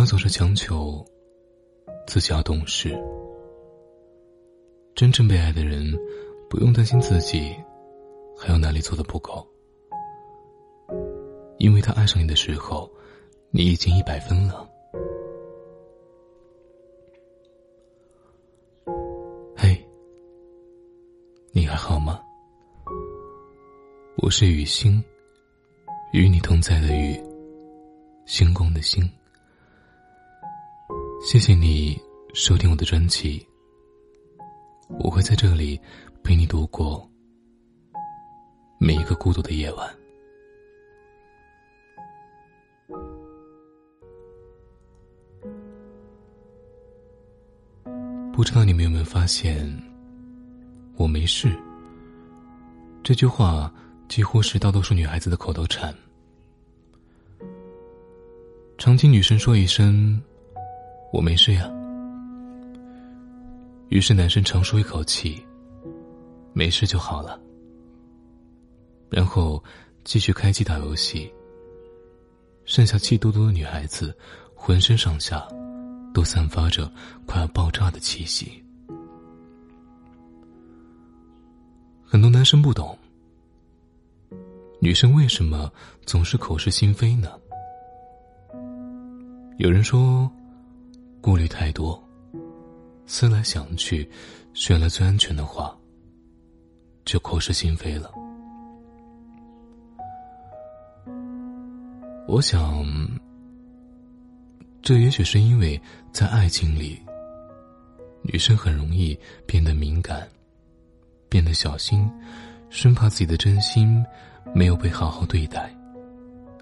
[0.00, 1.04] 要总是强求
[2.06, 2.98] 自己要懂事。
[4.94, 5.94] 真正被爱的人，
[6.48, 7.54] 不用担心自己
[8.34, 9.46] 还有哪里做的不够，
[11.58, 12.90] 因为他爱上你的时候，
[13.50, 14.66] 你已经一百分了。
[19.54, 19.86] 嘿，
[21.52, 22.22] 你还好吗？
[24.16, 25.04] 我是雨欣，
[26.14, 27.22] 与你同在的雨，
[28.24, 29.06] 星光的星。
[31.22, 32.00] 谢谢你
[32.32, 33.46] 收听我的专辑。
[34.98, 35.78] 我会在这里
[36.24, 37.06] 陪你度过
[38.78, 39.86] 每一个孤独的夜晚。
[48.32, 49.70] 不知道你们有没有发现，
[50.96, 51.54] 我没事。
[53.02, 53.70] 这句话
[54.08, 55.94] 几乎是大多数女孩子的口头禅。
[58.78, 60.18] 常听女生说一声
[61.12, 61.70] “我没事呀”。
[63.88, 65.44] 于是男生长舒一口气，
[66.52, 67.40] 没事就好了。
[69.10, 69.62] 然后
[70.04, 71.32] 继续开机打游戏。
[72.66, 74.16] 剩下气嘟嘟的女孩子，
[74.54, 75.44] 浑身上下
[76.14, 76.88] 都散发着
[77.26, 78.62] 快要爆炸的气息。
[82.04, 82.96] 很多男生不懂，
[84.80, 85.68] 女生为什么
[86.06, 87.32] 总是口是心非呢？
[89.58, 90.30] 有人说，
[91.20, 92.02] 顾虑太多。
[93.06, 94.08] 思来想去，
[94.54, 95.76] 选了最安全的话，
[97.04, 98.10] 就口是心非了。
[102.28, 102.86] 我想，
[104.80, 105.80] 这也许是因为
[106.12, 106.96] 在爱情里，
[108.22, 110.28] 女生很容易变得敏感，
[111.28, 112.08] 变得小心，
[112.68, 114.04] 生怕自己的真心
[114.54, 115.74] 没有被好好对待，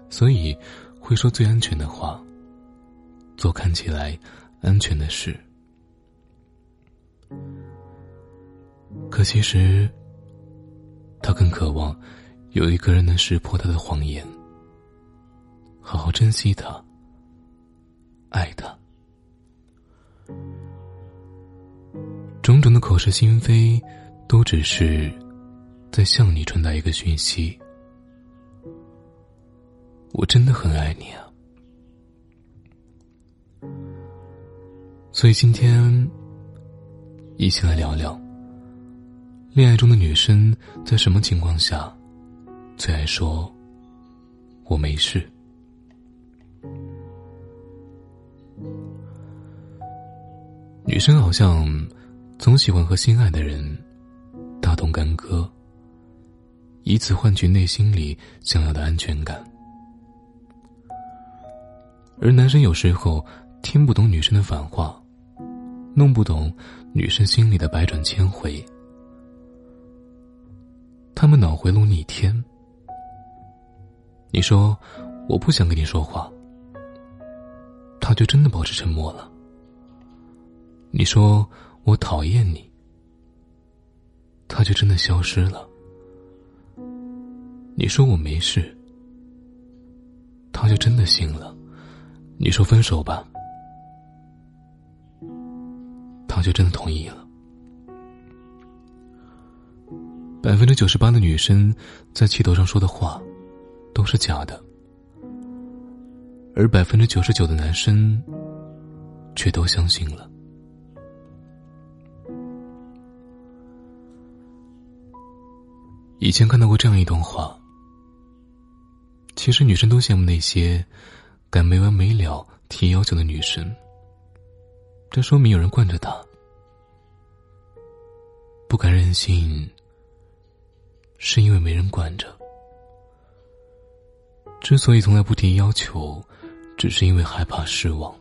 [0.09, 0.57] 所以
[0.99, 2.19] 会说最安全的话，
[3.37, 4.17] 做看起来
[4.61, 5.37] 安全的事。
[9.09, 9.89] 可其实，
[11.21, 11.95] 他更渴望
[12.51, 14.25] 有一个人能识破他的谎言，
[15.79, 16.83] 好好珍惜他，
[18.29, 18.75] 爱他。
[22.41, 23.79] 种种的口是心非，
[24.27, 25.11] 都只是
[25.91, 27.57] 在向你传达一个讯息：
[30.13, 31.28] 我真的很爱你啊。
[35.19, 36.09] 所以今天。
[37.35, 38.17] 一起来聊聊，
[39.51, 41.93] 恋爱中的女生在什么情况下
[42.77, 43.53] 最爱说
[44.63, 45.29] “我没事”？
[50.87, 51.67] 女生好像
[52.37, 53.77] 总喜欢和心爱的人
[54.61, 55.51] 大动干戈，
[56.83, 59.43] 以此换取内心里想要的安全感，
[62.21, 63.25] 而男生有时候
[63.61, 64.97] 听不懂女生的反话。
[65.99, 66.49] 弄不懂
[66.93, 68.65] 女生心里的百转千回，
[71.13, 72.33] 他们脑回路逆天。
[74.31, 74.77] 你说
[75.27, 76.31] 我不想跟你说话，
[77.99, 79.29] 他就真的保持沉默了。
[80.89, 81.45] 你说
[81.83, 82.71] 我讨厌你，
[84.47, 85.67] 他就真的消失了。
[87.75, 88.73] 你说我没事，
[90.53, 91.53] 他就真的信了。
[92.37, 93.28] 你说分手吧。
[96.39, 97.27] 他就真的同意了。
[100.41, 101.75] 百分之九十八的女生
[102.13, 103.21] 在气头上说的话，
[103.93, 104.63] 都是假的，
[106.55, 108.23] 而百分之九十九的男生，
[109.35, 110.31] 却都相信了。
[116.19, 117.59] 以前看到过这样一段话：，
[119.35, 120.85] 其实女生都羡慕那些
[121.49, 123.69] 敢没完没了提要求的女生，
[125.11, 126.15] 这说明有人惯着她。
[128.69, 129.67] 不敢任性，
[131.17, 132.27] 是因为没人管着。
[134.61, 136.23] 之所以从来不提要求，
[136.77, 138.15] 只是因为害怕失望，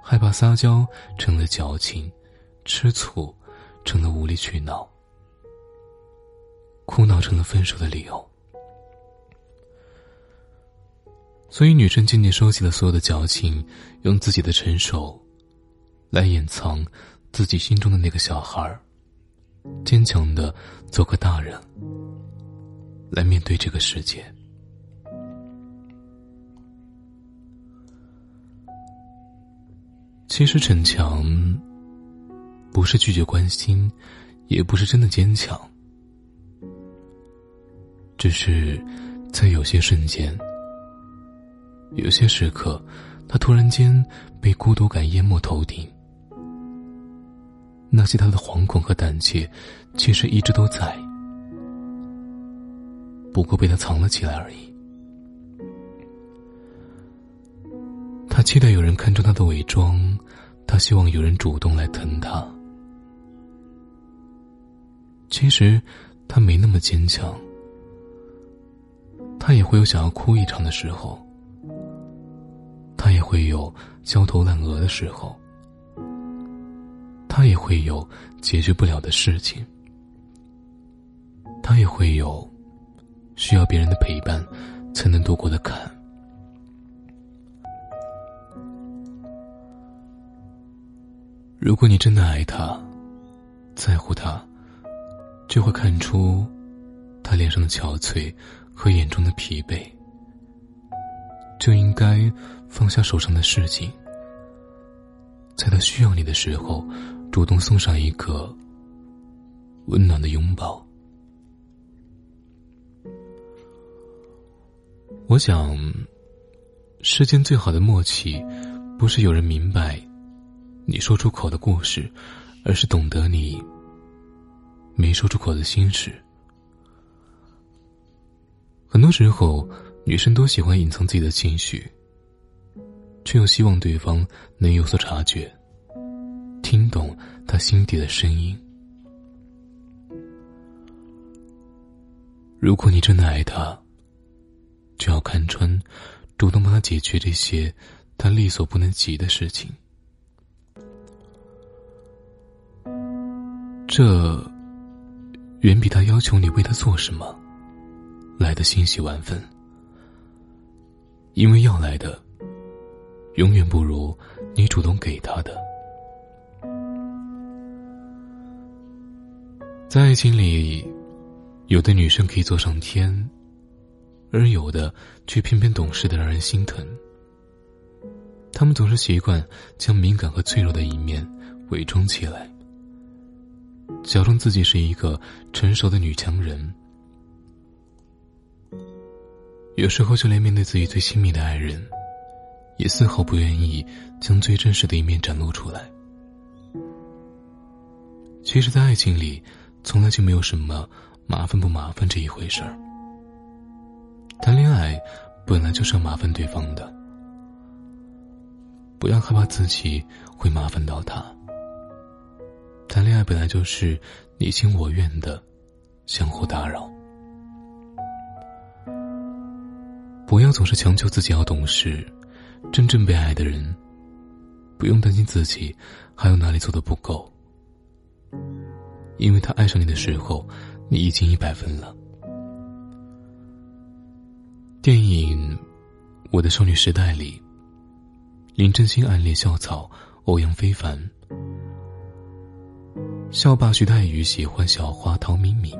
[0.00, 0.86] 害怕撒娇
[1.18, 2.10] 成了矫情，
[2.64, 3.34] 吃醋
[3.84, 4.88] 成了无理取闹，
[6.86, 8.30] 哭闹成了分手的理由。
[11.48, 13.66] 所以，女生渐渐收起了所有的矫情，
[14.02, 15.20] 用自己的成熟
[16.10, 16.86] 来掩藏
[17.32, 18.80] 自己心中的那个小孩儿。
[19.84, 20.54] 坚强的
[20.90, 21.58] 做个大人，
[23.10, 24.24] 来面对这个世界。
[30.28, 31.24] 其实逞强，
[32.72, 33.90] 不是拒绝关心，
[34.46, 35.60] 也不是真的坚强，
[38.16, 38.82] 只是
[39.32, 40.38] 在有些瞬间、
[41.96, 42.82] 有些时刻，
[43.28, 44.02] 他突然间
[44.40, 45.86] 被孤独感淹没头顶。
[47.90, 49.50] 那些他的惶恐和胆怯，
[49.96, 50.96] 其实一直都在，
[53.32, 54.72] 不过被他藏了起来而已。
[58.28, 60.00] 他期待有人看中他的伪装，
[60.66, 62.46] 他希望有人主动来疼他。
[65.28, 65.82] 其实，
[66.28, 67.34] 他没那么坚强。
[69.38, 71.18] 他也会有想要哭一场的时候，
[72.96, 75.34] 他也会有焦头烂额的时候，
[77.30, 78.06] 他也会有
[78.42, 79.64] 解决不了的事情，
[81.62, 82.46] 他也会有
[83.36, 84.44] 需要别人的陪伴
[84.92, 85.90] 才能度过的坎。
[91.58, 92.78] 如果你真的爱他，
[93.76, 94.44] 在乎他，
[95.46, 96.44] 就会看出
[97.22, 98.34] 他脸上的憔悴。
[98.72, 99.86] 和眼中的疲惫，
[101.58, 102.32] 就应该
[102.66, 103.92] 放下手上的事情，
[105.54, 106.82] 在他需要你的时候，
[107.30, 108.54] 主动送上一个
[109.86, 110.84] 温暖的拥抱。
[115.26, 115.76] 我想，
[117.02, 118.44] 世间最好的默契，
[118.98, 120.00] 不是有人明白
[120.86, 122.10] 你说出口的故事，
[122.64, 123.62] 而是懂得你
[124.96, 126.12] 没说出口的心事。
[128.88, 129.68] 很多时候，
[130.04, 131.88] 女生都喜欢隐藏自己的情绪，
[133.24, 134.26] 却又希望对方
[134.58, 135.50] 能有所察觉，
[136.70, 137.16] 听懂
[137.48, 138.56] 他心底的声音。
[142.60, 143.76] 如果你真的爱他，
[144.96, 145.68] 就要看穿，
[146.38, 147.74] 主动帮他解决这些
[148.16, 149.68] 他力所不能及的事情。
[153.88, 154.40] 这
[155.62, 157.36] 远比他要求你为他做什么。
[158.38, 159.42] 来的欣喜万分，
[161.34, 162.22] 因为要来的，
[163.34, 164.16] 永远不如
[164.54, 165.68] 你主动给他的。
[169.90, 170.86] 在爱情里，
[171.66, 173.28] 有的女生可以坐上天，
[174.30, 174.94] 而有的
[175.26, 176.86] 却偏偏懂事的让人心疼。
[178.52, 179.44] 他们总是习惯
[179.78, 181.28] 将敏感和脆弱的一面
[181.70, 182.48] 伪装起来，
[184.04, 185.20] 假装自己是一个
[185.52, 186.72] 成熟的女强人。
[189.74, 191.84] 有时候，就连面对自己最亲密的爱人，
[192.76, 193.84] 也丝毫不愿意
[194.20, 195.90] 将最真实的一面展露出来。
[198.44, 199.42] 其实，在爱情里，
[199.82, 200.88] 从来就没有什么
[201.26, 202.76] 麻烦不麻烦这一回事儿。
[204.40, 205.00] 谈恋爱
[205.46, 206.92] 本来就是要麻烦对方的，
[208.98, 210.04] 不要害怕自己
[210.36, 211.24] 会麻烦到他。
[212.88, 214.00] 谈恋爱本来就是
[214.38, 215.42] 你情我愿的
[216.06, 216.90] 相互打扰。
[220.26, 222.06] 不要总是强求自己要懂事，
[222.72, 223.74] 真正被爱的人，
[224.78, 225.74] 不用担心自己
[226.14, 227.29] 还有哪里做的不够，
[229.20, 230.48] 因为他爱上你的时候，
[230.88, 231.94] 你已经一百分了。
[234.80, 235.54] 电影
[236.30, 237.40] 《我的少女时代》里，
[238.54, 239.90] 林真心暗恋校草
[240.24, 240.98] 欧阳非凡，
[243.30, 245.78] 校霸徐太宇喜欢小花陶敏敏。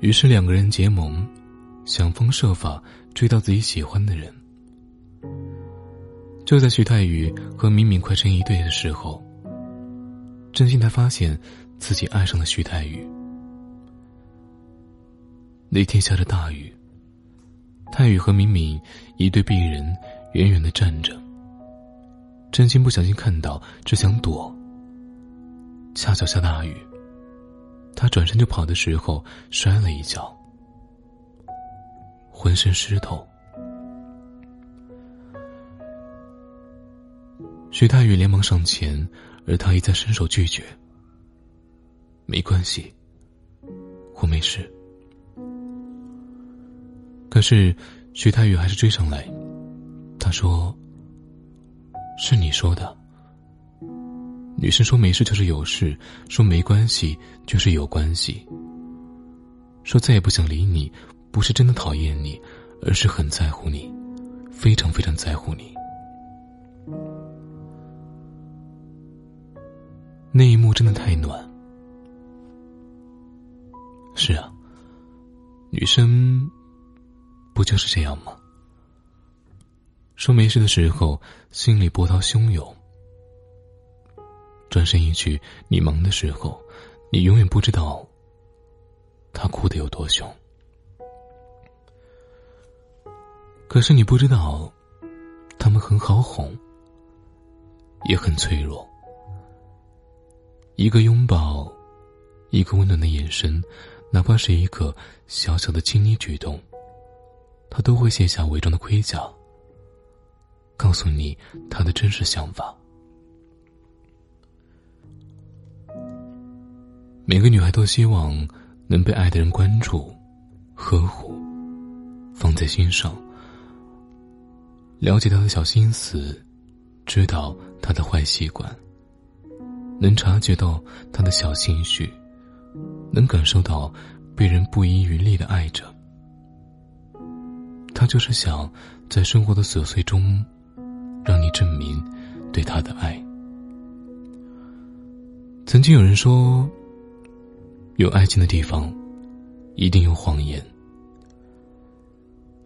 [0.00, 1.28] 于是两个人结盟，
[1.84, 4.32] 想方设法追到自己喜欢的人。
[6.46, 9.22] 就在徐太宇和敏敏快成一对的时候，
[10.52, 11.38] 真心才发现
[11.78, 13.06] 自己爱上了徐太宇。
[15.68, 16.74] 那天下着大雨，
[17.92, 18.80] 太宇和敏敏
[19.16, 19.96] 一对璧人
[20.32, 21.16] 远远的站着。
[22.50, 24.54] 真心不小心看到，只想躲。
[25.94, 26.74] 恰巧下大雨。
[27.94, 30.32] 他转身就跑的时候摔了一跤，
[32.30, 33.26] 浑身湿透。
[37.70, 39.06] 徐太宇连忙上前，
[39.48, 40.62] 而他一再伸手拒绝。
[42.26, 42.92] 没关系，
[44.20, 44.70] 我没事。
[47.30, 47.74] 可是
[48.12, 49.26] 徐太宇还是追上来，
[50.18, 50.76] 他说
[52.20, 52.94] ：“是你说的。”
[54.60, 55.96] 女生说没事就是有事，
[56.28, 58.46] 说没关系就是有关系。
[59.84, 60.92] 说再也不想理你，
[61.30, 62.38] 不是真的讨厌你，
[62.82, 63.90] 而是很在乎你，
[64.50, 65.72] 非常非常在乎你。
[70.32, 71.48] 那一幕真的太暖。
[74.14, 74.52] 是啊，
[75.70, 76.50] 女生
[77.54, 78.36] 不就是这样吗？
[80.16, 81.20] 说没事的时候，
[81.50, 82.74] 心里波涛汹涌。
[84.68, 86.60] 转身一句，你忙的时候，
[87.10, 88.06] 你永远不知道
[89.32, 90.28] 他哭得有多凶。
[93.68, 94.72] 可是你不知道，
[95.58, 96.56] 他们很好哄，
[98.08, 98.86] 也很脆弱。
[100.78, 101.68] 一个拥抱，
[102.50, 103.60] 一个温暖的眼神，
[104.12, 104.94] 哪怕是一个
[105.26, 106.56] 小小的亲昵举动，
[107.68, 109.20] 他都会卸下伪装的盔甲，
[110.76, 111.36] 告诉你
[111.68, 112.72] 他的真实想法。
[117.24, 118.48] 每个女孩都希望
[118.86, 120.14] 能被爱的人关注、
[120.76, 121.34] 呵护、
[122.32, 123.20] 放在心上，
[125.00, 126.40] 了解他的小心思，
[127.04, 128.72] 知道他的坏习惯，
[130.00, 132.12] 能察觉到他的小心绪，
[133.12, 133.92] 能感受到
[134.34, 135.84] 被人不遗余力的爱着。
[137.94, 138.70] 他就是想
[139.08, 140.44] 在生活的琐碎中，
[141.24, 142.02] 让你证明
[142.52, 143.22] 对他的爱。
[145.66, 146.68] 曾经有人说。
[147.98, 148.94] 有爱情的地方，
[149.74, 150.64] 一定有谎言。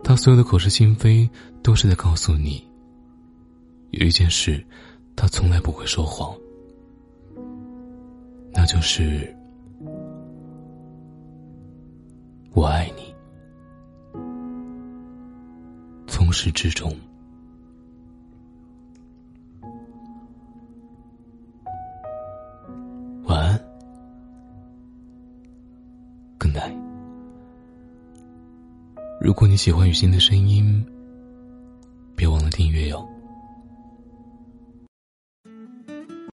[0.05, 1.27] 他所有的口是心非，
[1.63, 2.63] 都是在告诉你，
[3.93, 4.63] 有一件事，
[5.17, 6.37] 他从来不会说谎，
[8.55, 9.35] 那就是
[12.55, 13.15] 我爱你，
[16.07, 16.95] 从始至终。
[23.25, 23.59] 晚安
[26.39, 26.77] ，Good night
[29.21, 30.85] 如果你喜欢雨欣的声音，
[32.15, 33.09] 别忘了订阅哟。